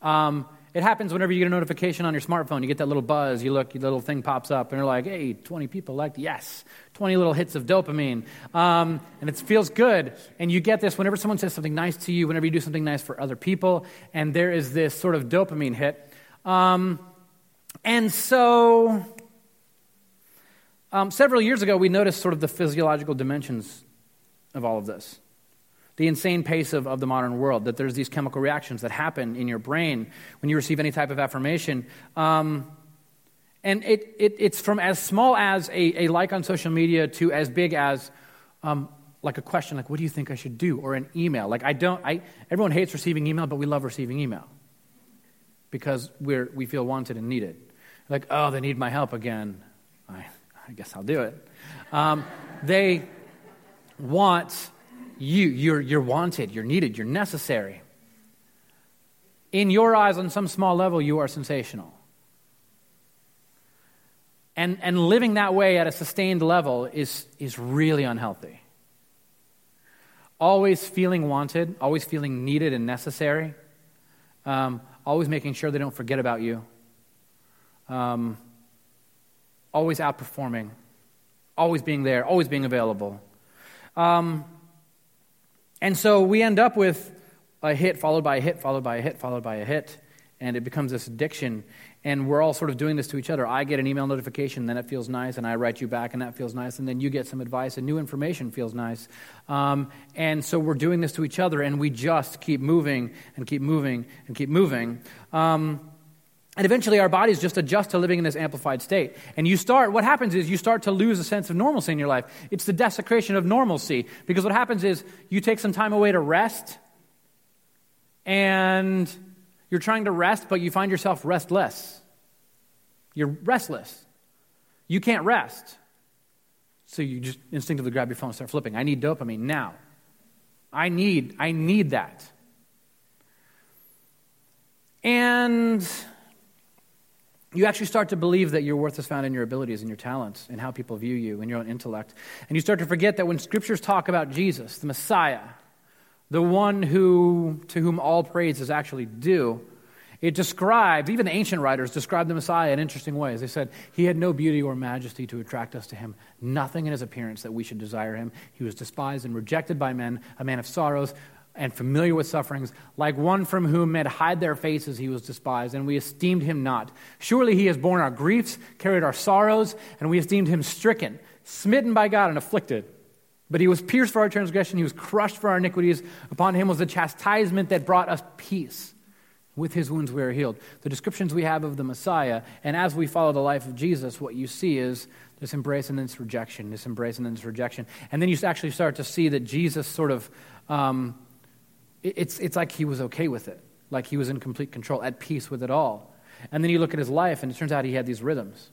[0.00, 2.62] Um, it happens whenever you get a notification on your smartphone.
[2.62, 5.04] You get that little buzz, you look, your little thing pops up, and you're like,
[5.04, 6.64] hey, 20 people liked, yes,
[6.94, 8.24] 20 little hits of dopamine.
[8.54, 10.12] Um, and it feels good.
[10.38, 12.84] And you get this whenever someone says something nice to you, whenever you do something
[12.84, 16.12] nice for other people, and there is this sort of dopamine hit.
[16.44, 17.00] Um,
[17.84, 19.04] and so,
[20.92, 23.84] um, several years ago, we noticed sort of the physiological dimensions
[24.54, 25.18] of all of this
[25.96, 29.36] the insane pace of, of the modern world, that there's these chemical reactions that happen
[29.36, 31.86] in your brain when you receive any type of affirmation.
[32.16, 32.68] Um,
[33.64, 37.32] and it, it, it's from as small as a, a, like on social media to
[37.32, 38.10] as big as
[38.62, 38.90] um,
[39.22, 40.78] like a question like, what do you think I should do?
[40.78, 41.48] Or an email.
[41.48, 44.46] Like, I don't, I, everyone hates receiving email, but we love receiving email
[45.70, 47.56] because we're, we feel wanted and needed.
[48.10, 49.62] Like, oh, they need my help again.
[50.10, 50.26] I,
[50.68, 51.48] I guess I'll do it.
[51.90, 52.26] Um,
[52.62, 53.08] they
[53.98, 54.70] want
[55.16, 57.80] you, you're, you're wanted, you're needed, you're necessary.
[59.52, 61.93] In your eyes, on some small level, you are sensational.
[64.56, 68.60] And, and living that way at a sustained level is, is really unhealthy.
[70.38, 73.54] Always feeling wanted, always feeling needed and necessary,
[74.46, 76.64] um, always making sure they don't forget about you,
[77.88, 78.36] um,
[79.72, 80.70] always outperforming,
[81.56, 83.20] always being there, always being available.
[83.96, 84.44] Um,
[85.80, 87.12] and so we end up with
[87.62, 89.96] a hit followed by a hit, followed by a hit, followed by a hit,
[90.44, 91.64] and it becomes this addiction.
[92.04, 93.46] And we're all sort of doing this to each other.
[93.46, 96.20] I get an email notification, then it feels nice, and I write you back, and
[96.20, 99.08] that feels nice, and then you get some advice, and new information feels nice.
[99.48, 103.46] Um, and so we're doing this to each other, and we just keep moving and
[103.46, 105.00] keep moving and keep moving.
[105.32, 105.80] Um,
[106.58, 109.16] and eventually, our bodies just adjust to living in this amplified state.
[109.38, 111.98] And you start, what happens is you start to lose a sense of normalcy in
[111.98, 112.26] your life.
[112.50, 114.06] It's the desecration of normalcy.
[114.26, 116.78] Because what happens is you take some time away to rest,
[118.26, 119.10] and
[119.70, 122.00] you're trying to rest, but you find yourself restless.
[123.14, 124.04] You're restless.
[124.88, 125.78] You can't rest.
[126.86, 128.76] So you just instinctively grab your phone and start flipping.
[128.76, 129.74] I need dopamine now.
[130.72, 132.24] I need, I need that.
[135.02, 135.86] And
[137.52, 139.96] you actually start to believe that your worth is found in your abilities and your
[139.96, 142.14] talents and how people view you and your own intellect.
[142.48, 145.40] And you start to forget that when scriptures talk about Jesus, the Messiah,
[146.30, 149.60] the one who, to whom all praise is actually due,
[150.20, 153.42] it describes, even the ancient writers described the Messiah in interesting ways.
[153.42, 156.92] They said, He had no beauty or majesty to attract us to Him, nothing in
[156.92, 158.32] His appearance that we should desire Him.
[158.54, 161.12] He was despised and rejected by men, a man of sorrows,
[161.54, 165.74] and familiar with sufferings, like one from whom men hide their faces, he was despised,
[165.74, 166.90] and we esteemed him not.
[167.18, 171.94] Surely he has borne our griefs, carried our sorrows, and we esteemed him stricken, smitten
[171.94, 172.84] by God, and afflicted.
[173.50, 176.02] But he was pierced for our transgression, he was crushed for our iniquities.
[176.30, 178.92] Upon him was the chastisement that brought us peace.
[179.56, 180.56] With his wounds we are healed.
[180.80, 184.20] The descriptions we have of the Messiah, and as we follow the life of Jesus,
[184.20, 185.06] what you see is
[185.38, 187.86] this embrace and this rejection, this embrace and this rejection.
[188.10, 190.28] And then you actually start to see that Jesus sort of.
[190.68, 191.16] Um,
[192.02, 193.58] it's, it's like he was okay with it,
[193.90, 196.14] like he was in complete control, at peace with it all.
[196.52, 198.70] And then you look at his life, and it turns out he had these rhythms.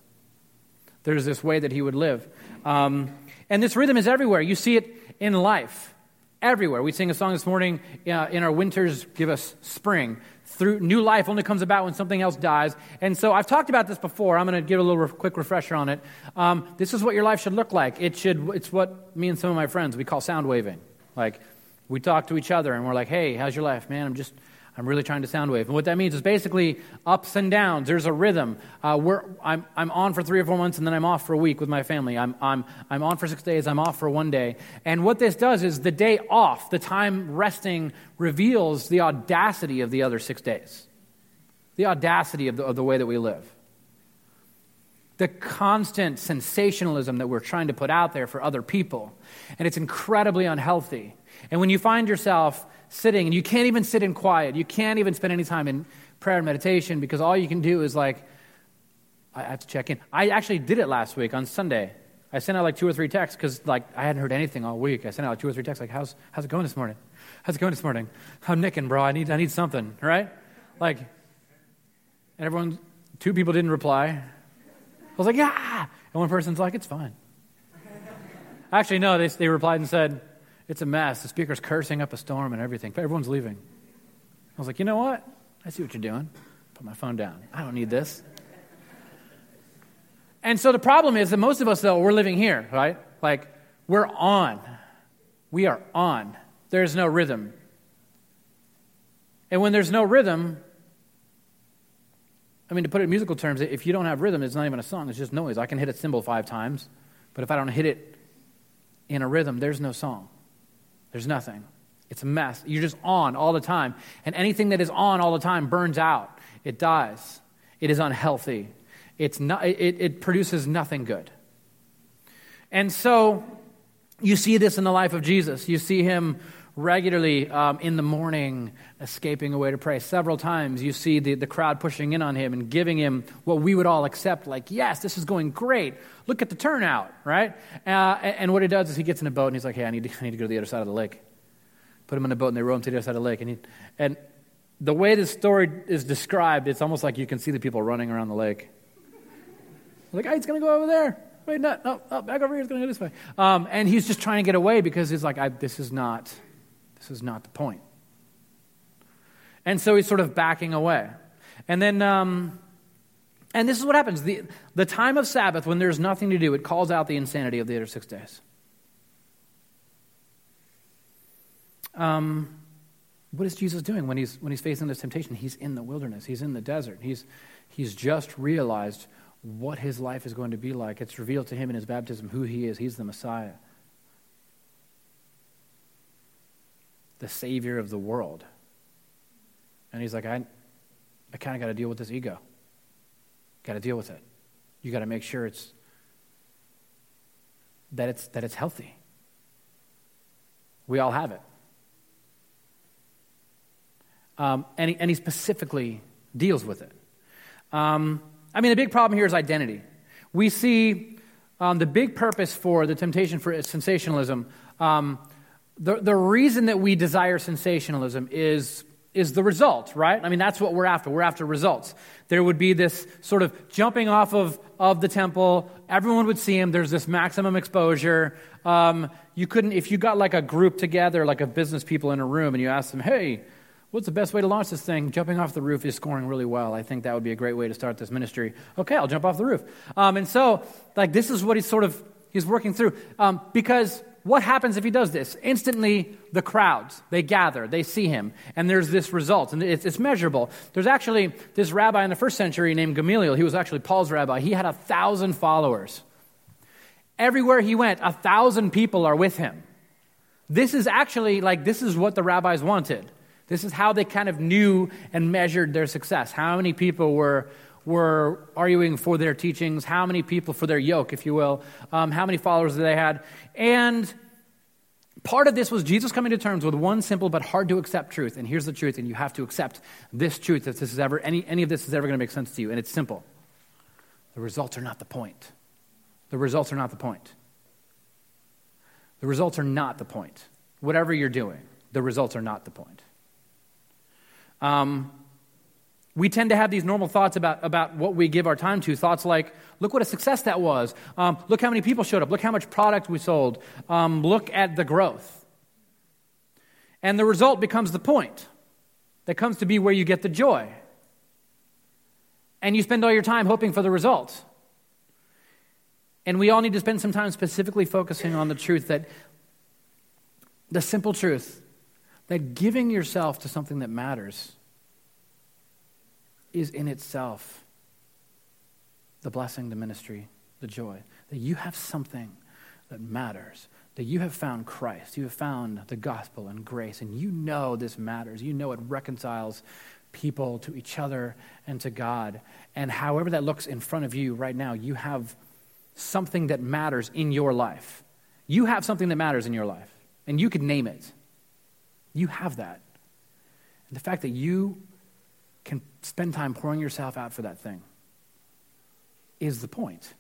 [1.04, 2.28] There's this way that he would live.
[2.66, 3.16] Um,
[3.52, 4.40] and this rhythm is everywhere.
[4.40, 5.94] You see it in life,
[6.42, 6.82] everywhere.
[6.82, 10.22] We sing a song this morning uh, in our winters, give us spring.
[10.46, 12.78] Through new life only comes about when something else dies.
[13.02, 14.38] And so I've talked about this before.
[14.38, 16.00] I'm going to give a little re- quick refresher on it.
[16.38, 18.02] Um, this is what your life should look like.
[18.02, 18.50] It should.
[18.56, 20.80] It's what me and some of my friends we call sound waving.
[21.18, 21.42] Like
[21.90, 23.90] we talk to each other and we're like, hey, how's your life?
[23.90, 24.34] Man, I'm just,
[24.82, 25.68] I'm really trying to sound wave.
[25.68, 27.88] And what that means is basically ups and downs.
[27.88, 28.58] There's a rhythm.
[28.84, 28.98] Uh,
[29.44, 31.60] I'm, I'm on for three or four months and then I'm off for a week
[31.60, 32.18] with my family.
[32.18, 34.56] I'm, I'm, I'm on for six days, I'm off for one day.
[34.84, 39.92] And what this does is the day off, the time resting, reveals the audacity of
[39.92, 40.88] the other six days,
[41.76, 43.46] the audacity of the, of the way that we live.
[45.22, 49.16] the constant sensationalism that we're trying to put out there for other people.
[49.60, 51.14] And it's incredibly unhealthy.
[51.52, 55.00] And when you find yourself sitting and you can't even sit in quiet, you can't
[55.00, 55.86] even spend any time in
[56.20, 58.24] prayer and meditation because all you can do is like,
[59.34, 60.00] I have to check in.
[60.12, 61.94] I actually did it last week on Sunday.
[62.34, 64.78] I sent out like two or three texts because like I hadn't heard anything all
[64.78, 65.06] week.
[65.06, 66.98] I sent out like two or three texts like, how's, how's it going this morning?
[67.44, 68.10] How's it going this morning?
[68.46, 69.02] I'm nicking, bro.
[69.02, 70.30] I need, I need something, right?
[70.80, 72.78] Like, and everyone,
[73.20, 74.08] two people didn't reply.
[74.08, 75.86] I was like, yeah.
[76.14, 77.14] And one person's like, it's fine.
[78.74, 80.22] Actually, no, they, they replied and said,
[80.72, 81.22] it's a mess.
[81.22, 82.94] The speaker's cursing up a storm and everything.
[82.96, 83.58] Everyone's leaving.
[83.58, 85.28] I was like, you know what?
[85.66, 86.30] I see what you're doing.
[86.76, 87.44] Put my phone down.
[87.54, 88.24] I don't need this.
[90.42, 92.98] And so the problem is that most of us, though, we're living here, right?
[93.22, 93.54] Like,
[93.86, 94.62] we're on.
[95.52, 96.38] We are on.
[96.70, 97.54] There's no rhythm.
[99.52, 100.58] And when there's no rhythm,
[102.70, 104.66] I mean, to put it in musical terms, if you don't have rhythm, it's not
[104.66, 105.58] even a song, it's just noise.
[105.58, 106.88] I can hit a cymbal five times,
[107.34, 108.16] but if I don't hit it
[109.10, 110.30] in a rhythm, there's no song.
[111.12, 111.64] There's nothing.
[112.10, 112.64] It's a mess.
[112.66, 113.96] You're just on all the time.
[114.26, 117.42] And anything that is on all the time burns out, it dies,
[117.80, 118.70] it is unhealthy
[119.22, 121.30] it's not, it, it produces nothing good.
[122.72, 123.44] And so
[124.20, 125.70] you see this in the life of Jesus.
[125.70, 126.40] You see him
[126.76, 130.00] regularly um, in the morning escaping away to pray.
[130.00, 133.62] Several times you see the, the crowd pushing in on him and giving him what
[133.62, 135.96] we would all accept, like, yes, this is going great.
[136.28, 137.56] Look at the turnout, right?
[137.86, 137.90] Uh,
[138.22, 139.92] and what he does is he gets in a boat and he's like, hey, I
[139.92, 141.22] need, to, I need to go to the other side of the lake.
[142.08, 143.30] Put him in a boat and they row him to the other side of the
[143.30, 143.42] lake.
[143.42, 143.58] And, he,
[144.00, 144.18] and
[144.80, 148.12] the way this story is described, it's almost like you can see the people running
[148.12, 148.70] around the lake
[150.14, 151.18] like, hey, it's going to go over there.
[151.46, 152.62] Wait, no, no, oh, back over here.
[152.62, 153.12] It's going to go this way.
[153.38, 156.32] Um, and he's just trying to get away because he's like, this is not,
[157.02, 157.82] this is not the point.
[159.66, 161.10] And so he's sort of backing away.
[161.68, 162.60] And then, um,
[163.54, 164.24] and this is what happens.
[164.24, 164.44] The,
[164.76, 167.68] the time of Sabbath, when there's nothing to do, it calls out the insanity of
[167.68, 168.42] the other six days.
[171.94, 172.60] Um,
[173.32, 175.36] what is Jesus doing when he's, when he's facing this temptation?
[175.36, 177.00] He's in the wilderness, he's in the desert.
[177.02, 177.26] He's,
[177.70, 179.08] he's just realized
[179.42, 181.02] what his life is going to be like.
[181.02, 182.78] It's revealed to him in his baptism who he is.
[182.78, 183.54] He's the Messiah,
[187.22, 188.44] the Savior of the world.
[189.94, 190.44] And he's like, I,
[191.32, 192.40] I kind of got to deal with this ego.
[193.64, 194.22] Got to deal with it.
[194.82, 195.72] You got to make sure it's
[197.92, 198.96] that it's that it's healthy.
[200.88, 201.42] We all have it.
[204.40, 206.02] Um, and, he, and he specifically
[206.36, 206.92] deals with it.
[207.72, 208.24] Um,
[208.56, 209.84] I mean, the big problem here is identity.
[210.34, 211.20] We see
[211.60, 214.48] um, the big purpose for the temptation for sensationalism.
[214.80, 215.20] Um,
[215.82, 218.84] the, the reason that we desire sensationalism is,
[219.16, 220.24] is the result, right?
[220.24, 221.10] I mean, that's what we're after.
[221.10, 221.96] We're after results.
[222.28, 225.72] There would be this sort of jumping off of, of the temple.
[225.90, 226.72] Everyone would see him.
[226.72, 228.38] There's this maximum exposure.
[228.64, 232.20] Um, you couldn't, if you got like a group together, like of business people in
[232.20, 233.42] a room, and you asked them, hey,
[233.92, 235.12] What's the best way to launch this thing?
[235.12, 236.74] Jumping off the roof is scoring really well.
[236.74, 238.54] I think that would be a great way to start this ministry.
[238.78, 239.62] Okay, I'll jump off the roof.
[239.98, 240.64] Um, and so,
[240.96, 242.94] like, this is what he's sort of he's working through.
[243.20, 245.36] Um, because what happens if he does this?
[245.42, 249.98] Instantly, the crowds they gather, they see him, and there's this result, and it's, it's
[249.98, 250.52] measurable.
[250.74, 253.34] There's actually this rabbi in the first century named Gamaliel.
[253.36, 254.40] He was actually Paul's rabbi.
[254.40, 256.04] He had a thousand followers.
[257.18, 259.64] Everywhere he went, a thousand people are with him.
[260.50, 263.10] This is actually like this is what the rabbis wanted.
[263.48, 266.32] This is how they kind of knew and measured their success.
[266.32, 267.50] How many people were,
[267.86, 272.12] were arguing for their teachings, how many people for their yoke, if you will, um,
[272.12, 273.24] how many followers they had.
[273.56, 274.12] And
[275.24, 278.12] part of this was Jesus coming to terms with one simple but hard to accept
[278.12, 278.38] truth.
[278.38, 279.82] And here's the truth, and you have to accept
[280.14, 282.32] this truth if this is ever, any, any of this is ever going to make
[282.32, 282.70] sense to you.
[282.70, 283.24] And it's simple
[284.36, 285.52] the results are not the point.
[286.30, 287.34] The results are not the point.
[289.20, 290.46] The results are not the point.
[290.80, 291.60] Whatever you're doing,
[291.92, 293.02] the results are not the point.
[294.62, 295.12] Um,
[296.16, 298.96] we tend to have these normal thoughts about, about what we give our time to.
[298.96, 300.94] Thoughts like, look what a success that was.
[301.18, 302.30] Um, look how many people showed up.
[302.30, 303.64] Look how much product we sold.
[303.88, 305.46] Um, look at the growth.
[307.02, 308.48] And the result becomes the point
[309.26, 310.70] that comes to be where you get the joy.
[312.62, 314.44] And you spend all your time hoping for the result.
[316.26, 319.08] And we all need to spend some time specifically focusing on the truth that
[320.70, 321.62] the simple truth
[322.28, 324.52] that giving yourself to something that matters
[326.54, 327.64] is in itself
[329.22, 330.28] the blessing, the ministry,
[330.60, 331.04] the joy.
[331.30, 332.36] That you have something
[332.90, 333.68] that matters.
[333.96, 335.18] That you have found Christ.
[335.18, 337.02] You have found the gospel and grace.
[337.02, 338.42] And you know this matters.
[338.42, 339.64] You know it reconciles
[340.12, 341.36] people, to each other,
[341.68, 342.42] and to God.
[342.76, 345.36] And however that looks in front of you right now, you have
[345.96, 348.04] something that matters in your life.
[348.48, 349.94] You have something that matters in your life,
[350.28, 351.12] and you could name it.
[352.14, 352.82] You have that.
[353.88, 354.82] And the fact that you
[355.64, 357.82] can spend time pouring yourself out for that thing
[359.40, 360.14] is the point.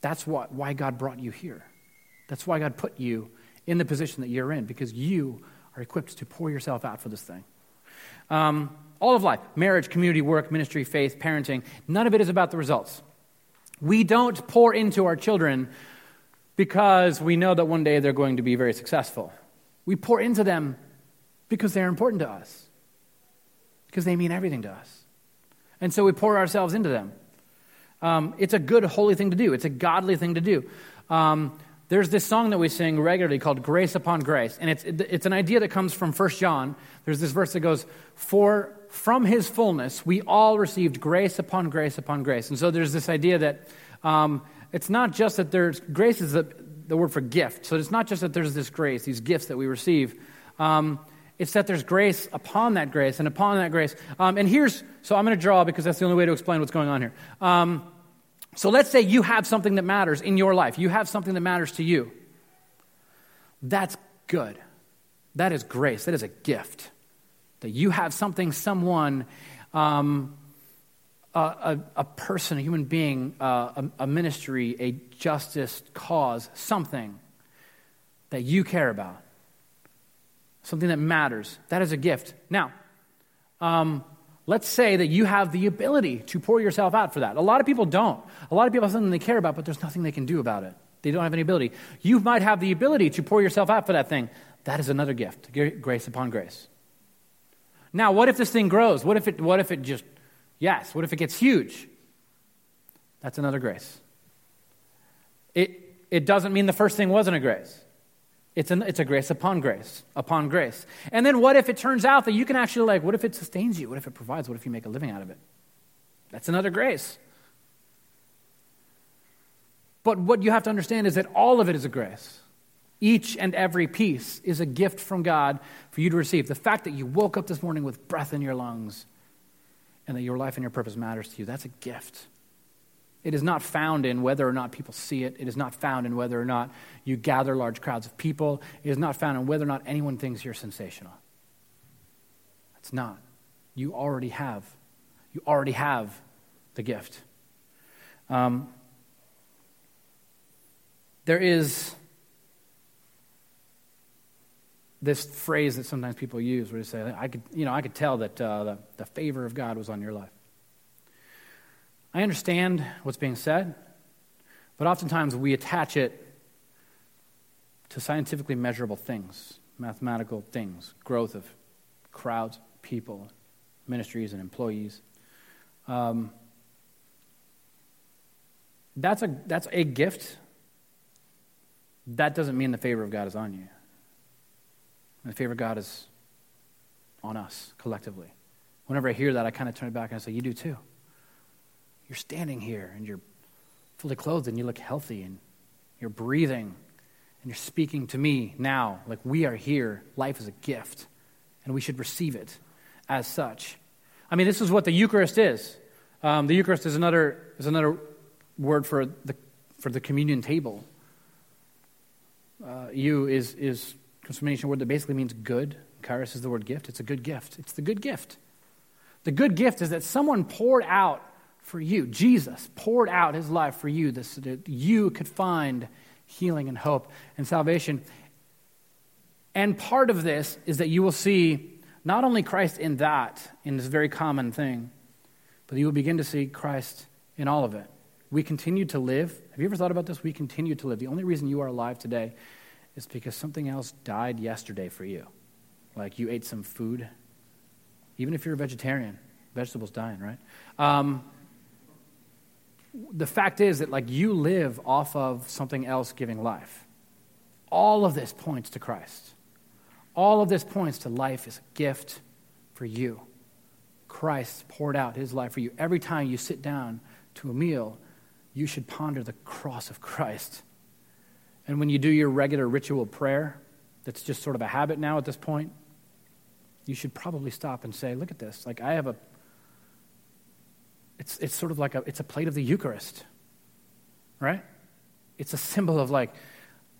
[0.00, 1.64] That's what, why God brought you here.
[2.28, 3.30] That's why God put you
[3.66, 5.42] in the position that you're in, because you
[5.76, 7.44] are equipped to pour yourself out for this thing.
[8.30, 12.50] Um, all of life marriage, community, work, ministry, faith, parenting none of it is about
[12.50, 13.02] the results.
[13.80, 15.68] We don't pour into our children
[16.56, 19.32] because we know that one day they're going to be very successful.
[19.84, 20.76] We pour into them
[21.48, 22.66] because they're important to us,
[23.92, 25.02] because they mean everything to us.
[25.82, 27.12] And so we pour ourselves into them.
[28.00, 30.64] Um, it's a good, holy thing to do, it's a godly thing to do.
[31.10, 31.58] Um,
[31.90, 35.34] there's this song that we sing regularly called Grace Upon Grace, and it's, it's an
[35.34, 36.74] idea that comes from 1 John.
[37.04, 41.98] There's this verse that goes, For from his fullness we all received grace upon grace
[41.98, 42.48] upon grace.
[42.48, 43.68] And so there's this idea that
[44.02, 44.40] um,
[44.72, 46.46] it's not just that there's grace is the,
[46.86, 47.66] the, word for gift.
[47.66, 50.14] So it's not just that there's this grace, these gifts that we receive.
[50.58, 50.98] Um,
[51.42, 53.96] it's that there's grace upon that grace and upon that grace.
[54.16, 56.60] Um, and here's, so I'm going to draw because that's the only way to explain
[56.60, 57.12] what's going on here.
[57.40, 57.84] Um,
[58.54, 61.40] so let's say you have something that matters in your life, you have something that
[61.40, 62.12] matters to you.
[63.60, 63.96] That's
[64.28, 64.56] good.
[65.34, 66.04] That is grace.
[66.04, 66.90] That is a gift.
[67.60, 69.26] That you have something, someone,
[69.74, 70.36] um,
[71.34, 77.18] a, a, a, person, a human being, uh, a, a ministry, a justice cause, something
[78.30, 79.20] that you care about,
[80.62, 81.58] something that matters.
[81.68, 82.34] That is a gift.
[82.50, 82.72] Now,
[83.60, 84.04] um,
[84.46, 87.36] Let's say that you have the ability to pour yourself out for that.
[87.36, 88.22] A lot of people don't.
[88.50, 90.40] A lot of people have something they care about, but there's nothing they can do
[90.40, 90.74] about it.
[91.02, 91.72] They don't have any ability.
[92.00, 94.30] You might have the ability to pour yourself out for that thing.
[94.64, 96.68] That is another gift, grace upon grace.
[97.92, 99.04] Now, what if this thing grows?
[99.04, 100.04] What if it, what if it just,
[100.58, 101.88] yes, what if it gets huge?
[103.20, 104.00] That's another grace.
[105.54, 107.80] It, it doesn't mean the first thing wasn't a grace.
[108.54, 110.86] It's, an, it's a grace upon grace, upon grace.
[111.10, 113.34] And then what if it turns out that you can actually, like, what if it
[113.34, 113.88] sustains you?
[113.88, 114.48] What if it provides?
[114.48, 115.38] What if you make a living out of it?
[116.30, 117.18] That's another grace.
[120.02, 122.40] But what you have to understand is that all of it is a grace.
[123.00, 125.58] Each and every piece is a gift from God
[125.90, 126.46] for you to receive.
[126.46, 129.06] The fact that you woke up this morning with breath in your lungs
[130.06, 132.26] and that your life and your purpose matters to you, that's a gift.
[133.24, 135.36] It is not found in whether or not people see it.
[135.38, 136.70] It is not found in whether or not
[137.04, 138.62] you gather large crowds of people.
[138.82, 141.12] It is not found in whether or not anyone thinks you're sensational.
[142.78, 143.18] It's not.
[143.74, 144.64] You already have.
[145.32, 146.20] You already have
[146.74, 147.20] the gift.
[148.28, 148.68] Um,
[151.24, 151.94] there is
[155.00, 157.94] this phrase that sometimes people use where they say, I could, you know, I could
[157.94, 160.30] tell that uh, the, the favor of God was on your life.
[162.14, 163.74] I understand what's being said,
[164.76, 166.18] but oftentimes we attach it
[167.90, 171.44] to scientifically measurable things, mathematical things, growth of
[172.10, 173.28] crowds, people,
[173.86, 175.00] ministries, and employees.
[175.88, 176.30] Um,
[178.96, 180.36] that's, a, that's a gift.
[182.06, 183.68] That doesn't mean the favor of God is on you.
[185.24, 186.06] The favor of God is
[187.22, 188.32] on us collectively.
[188.86, 190.52] Whenever I hear that, I kind of turn it back and I say, You do
[190.52, 190.76] too.
[192.12, 193.22] You're standing here and you're
[193.96, 195.38] fully clothed and you look healthy and
[195.98, 199.00] you're breathing and you're speaking to me now.
[199.06, 200.02] Like we are here.
[200.14, 201.06] Life is a gift
[201.64, 202.58] and we should receive it
[203.08, 203.78] as such.
[204.30, 205.74] I mean, this is what the Eucharist is.
[206.22, 207.96] Um, the Eucharist is another, is another
[208.58, 209.34] word for the,
[209.78, 210.84] for the communion table.
[212.62, 213.94] Uh, is, is
[214.28, 215.78] a word that basically means good.
[216.06, 216.90] Charis is the word gift.
[216.90, 217.58] It's a good gift.
[217.58, 218.36] It's the good gift.
[219.24, 221.22] The good gift is that someone poured out
[221.62, 222.06] for you.
[222.06, 225.88] Jesus poured out his life for you so that you could find
[226.26, 228.02] healing and hope and salvation.
[229.54, 233.76] And part of this is that you will see not only Christ in that, in
[233.76, 234.90] this very common thing,
[235.66, 237.86] but you will begin to see Christ in all of it.
[238.30, 239.30] We continue to live.
[239.50, 240.22] Have you ever thought about this?
[240.22, 240.98] We continue to live.
[240.98, 242.34] The only reason you are alive today
[242.96, 245.26] is because something else died yesterday for you.
[245.96, 247.08] Like you ate some food.
[248.18, 249.18] Even if you're a vegetarian,
[249.54, 250.38] vegetables dying, right?
[250.78, 251.24] Um,
[253.12, 256.86] the fact is that like you live off of something else giving life.
[257.70, 259.34] All of this points to Christ.
[260.14, 262.20] All of this points to life is a gift
[262.74, 263.22] for you.
[264.08, 265.72] Christ poured out his life for you.
[265.78, 267.00] Every time you sit down
[267.36, 267.98] to a meal,
[268.52, 270.62] you should ponder the cross of Christ.
[271.66, 273.58] And when you do your regular ritual prayer,
[274.04, 275.72] that's just sort of a habit now at this point,
[276.84, 278.66] you should probably stop and say, look at this.
[278.66, 279.14] Like, I have a,
[281.18, 283.24] it's, it's sort of like a, it's a plate of the Eucharist,
[284.40, 284.62] right?
[285.38, 286.34] It's a symbol of like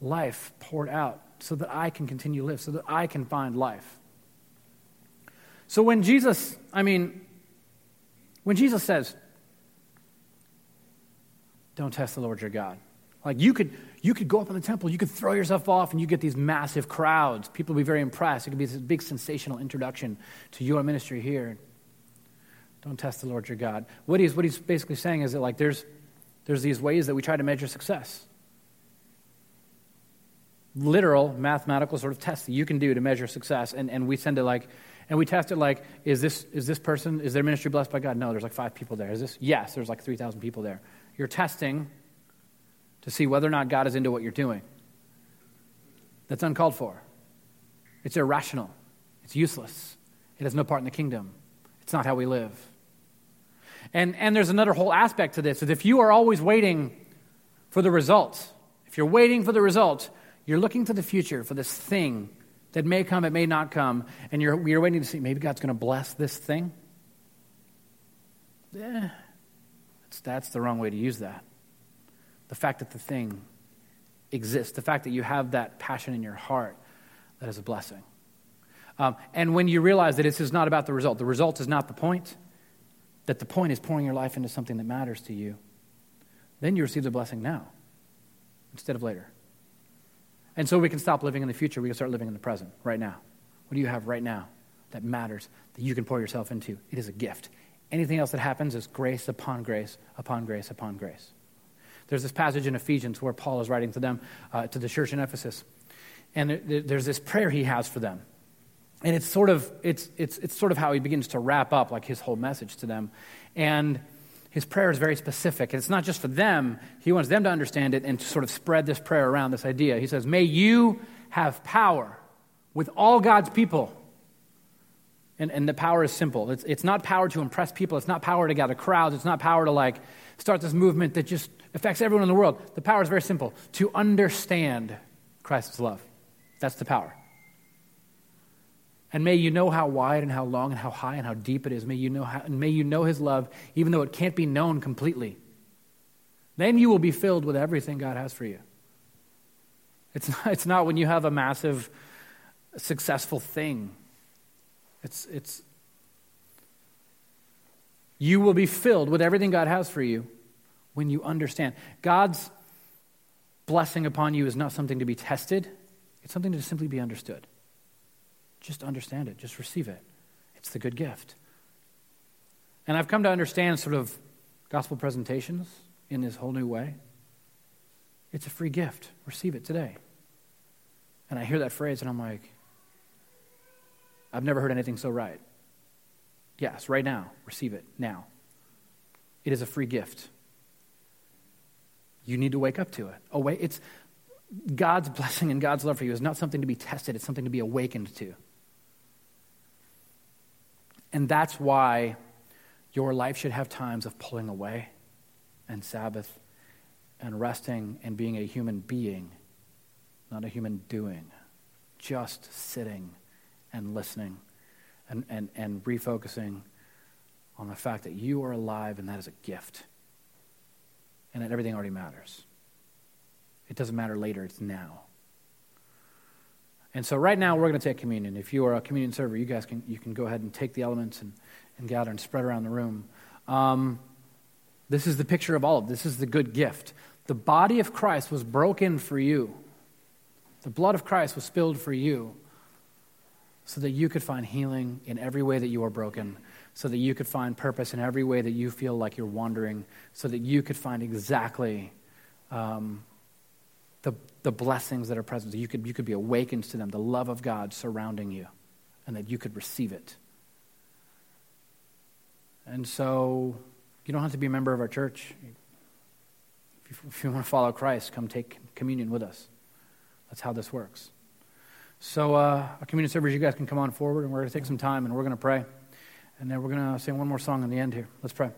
[0.00, 3.56] life poured out so that I can continue to live, so that I can find
[3.56, 3.98] life.
[5.66, 7.26] So when Jesus, I mean,
[8.44, 9.16] when Jesus says,
[11.74, 12.78] don't test the Lord your God,
[13.24, 15.92] like you could, you could go up in the temple, you could throw yourself off,
[15.92, 17.48] and you get these massive crowds.
[17.48, 18.46] People be very impressed.
[18.46, 20.16] It could be this big sensational introduction
[20.52, 21.56] to your ministry here.
[22.82, 23.86] Don't test the Lord your God.
[24.06, 25.84] What he's, what he's basically saying is that like there's,
[26.44, 28.24] there's these ways that we try to measure success.
[30.74, 34.16] Literal mathematical sort of tests that you can do to measure success, and, and we
[34.16, 34.68] send it like,
[35.08, 38.00] and we test it like, is this, is this person, is their ministry blessed by
[38.00, 38.16] God?
[38.16, 39.10] No, there's like five people there.
[39.10, 39.36] Is this?
[39.40, 40.80] Yes, there's like 3,000 people there.
[41.16, 41.90] You're testing
[43.02, 44.62] to see whether or not God is into what you're doing.
[46.28, 47.02] That's uncalled for.
[48.04, 48.70] It's irrational.
[49.24, 49.96] It's useless.
[50.38, 51.34] It has no part in the kingdom.
[51.82, 52.52] It's not how we live.
[53.94, 56.96] And, and there's another whole aspect to this is if you are always waiting
[57.70, 58.52] for the results,
[58.86, 60.08] if you're waiting for the results,
[60.46, 62.30] you're looking to the future for this thing
[62.72, 65.60] that may come, it may not come, and you're, you're waiting to see maybe God's
[65.60, 66.72] going to bless this thing.
[68.74, 69.08] Eh,
[70.04, 71.44] that's, that's the wrong way to use that
[72.52, 73.40] the fact that the thing
[74.30, 76.76] exists, the fact that you have that passion in your heart,
[77.38, 78.02] that is a blessing.
[78.98, 81.66] Um, and when you realize that this is not about the result, the result is
[81.66, 82.36] not the point,
[83.26, 85.56] that the point is pouring your life into something that matters to you,
[86.60, 87.66] then you receive the blessing now
[88.72, 89.30] instead of later.
[90.56, 91.80] And so we can stop living in the future.
[91.80, 93.16] We can start living in the present, right now.
[93.68, 94.48] What do you have right now
[94.90, 96.78] that matters, that you can pour yourself into?
[96.90, 97.48] It is a gift.
[97.90, 101.32] Anything else that happens is grace upon grace upon grace upon grace.
[102.08, 104.20] There's this passage in Ephesians where Paul is writing to them,
[104.52, 105.64] uh, to the church in Ephesus.
[106.34, 108.22] And there's this prayer he has for them.
[109.04, 111.90] And it's sort, of, it's, it's, it's sort of how he begins to wrap up
[111.90, 113.10] like his whole message to them.
[113.56, 114.00] And
[114.50, 115.72] his prayer is very specific.
[115.72, 118.44] And it's not just for them, he wants them to understand it and to sort
[118.44, 119.98] of spread this prayer around, this idea.
[119.98, 121.00] He says, May you
[121.30, 122.18] have power
[122.74, 123.96] with all God's people.
[125.38, 126.50] And, and the power is simple.
[126.50, 127.98] It's, it's not power to impress people.
[127.98, 129.14] It's not power to gather crowds.
[129.14, 129.96] It's not power to like
[130.36, 132.60] start this movement that just affects everyone in the world.
[132.74, 134.94] The power is very simple to understand
[135.42, 136.00] Christ's love.
[136.60, 137.16] That's the power.
[139.12, 141.66] And may you know how wide and how long and how high and how deep
[141.66, 141.84] it is.
[141.84, 144.46] May you know, how, and may you know his love, even though it can't be
[144.46, 145.36] known completely.
[146.56, 148.58] Then you will be filled with everything God has for you.
[150.14, 151.90] It's not, it's not when you have a massive,
[152.76, 153.94] successful thing.
[155.02, 155.62] It's, it's,
[158.18, 160.26] you will be filled with everything God has for you
[160.94, 161.74] when you understand.
[162.00, 162.50] God's
[163.66, 165.68] blessing upon you is not something to be tested,
[166.22, 167.46] it's something to simply be understood.
[168.62, 170.00] Just understand it, just receive it.
[170.56, 171.34] It's the good gift.
[172.86, 174.16] And I've come to understand sort of
[174.70, 175.68] gospel presentations
[176.08, 176.94] in this whole new way.
[178.32, 179.08] It's a free gift.
[179.26, 179.96] Receive it today.
[181.28, 182.42] And I hear that phrase and I'm like,
[184.32, 185.40] I've never heard anything so right.
[186.58, 187.32] Yes, right now.
[187.44, 188.26] Receive it now.
[189.44, 190.28] It is a free gift.
[192.24, 193.16] You need to wake up to it.
[193.32, 193.80] Wait, it's
[194.72, 197.44] God's blessing and God's love for you is not something to be tested, it's something
[197.44, 198.34] to be awakened to.
[201.12, 202.16] And that's why
[202.92, 204.88] your life should have times of pulling away
[205.68, 206.38] and Sabbath
[207.20, 209.32] and resting and being a human being,
[210.30, 211.30] not a human doing.
[211.98, 213.10] Just sitting
[213.72, 214.38] and listening
[215.08, 216.62] and, and, and refocusing
[217.58, 219.84] on the fact that you are alive and that is a gift
[221.32, 222.42] and that everything already matters.
[223.68, 225.02] It doesn't matter later, it's now.
[226.94, 228.36] And so right now we're going to take communion.
[228.36, 230.74] If you are a communion server, you guys can you can go ahead and take
[230.74, 231.32] the elements and,
[231.78, 233.04] and gather and spread around the room.
[233.48, 233.98] Um,
[234.90, 236.04] this is the picture of all of this.
[236.04, 236.92] Is the good gift.
[237.26, 239.54] The body of Christ was broken for you.
[240.62, 242.36] The blood of Christ was spilled for you
[243.64, 246.36] so that you could find healing in every way that you are broken
[246.74, 249.84] so that you could find purpose in every way that you feel like you're wandering,
[250.12, 251.92] so that you could find exactly
[252.50, 253.04] um,
[254.02, 255.54] the, the blessings that are present.
[255.54, 258.46] You could, you could be awakened to them, the love of God surrounding you,
[259.06, 260.16] and that you could receive it.
[262.66, 263.56] And so
[264.04, 265.34] you don't have to be a member of our church.
[266.84, 269.48] If you, if you want to follow Christ, come take communion with us.
[270.28, 271.10] That's how this works.
[272.00, 274.52] So, uh, our communion servers, you guys can come on forward, and we're going to
[274.52, 275.64] take some time and we're going to pray.
[276.40, 278.08] And then we're going to sing one more song in the end here.
[278.22, 278.50] Let's pray.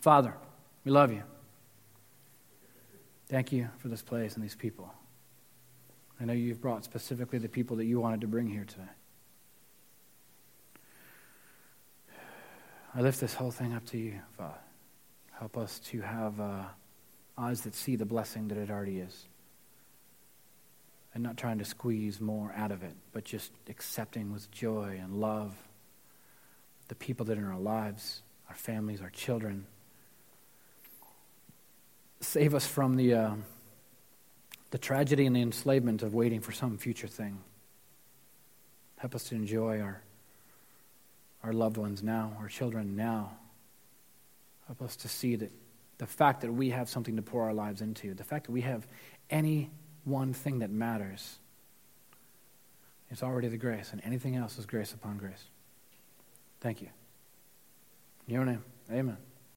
[0.00, 0.34] Father,
[0.84, 1.33] we love you.
[3.34, 4.94] Thank you for this place and these people.
[6.20, 8.84] I know you've brought specifically the people that you wanted to bring here today.
[12.94, 14.54] I lift this whole thing up to you, Father.
[15.32, 16.62] Help us to have uh,
[17.36, 19.24] eyes that see the blessing that it already is.
[21.12, 25.12] And not trying to squeeze more out of it, but just accepting with joy and
[25.12, 25.56] love
[26.86, 29.66] the people that are in our lives, our families, our children.
[32.24, 33.34] Save us from the, uh,
[34.70, 37.38] the tragedy and the enslavement of waiting for some future thing.
[38.96, 40.02] Help us to enjoy our,
[41.42, 43.36] our loved ones now, our children now.
[44.66, 45.52] Help us to see that
[45.98, 48.62] the fact that we have something to pour our lives into, the fact that we
[48.62, 48.86] have
[49.30, 49.70] any
[50.04, 51.38] one thing that matters,
[53.10, 55.44] is already the grace, and anything else is grace upon grace.
[56.60, 56.88] Thank you.
[58.26, 59.18] In your name, amen.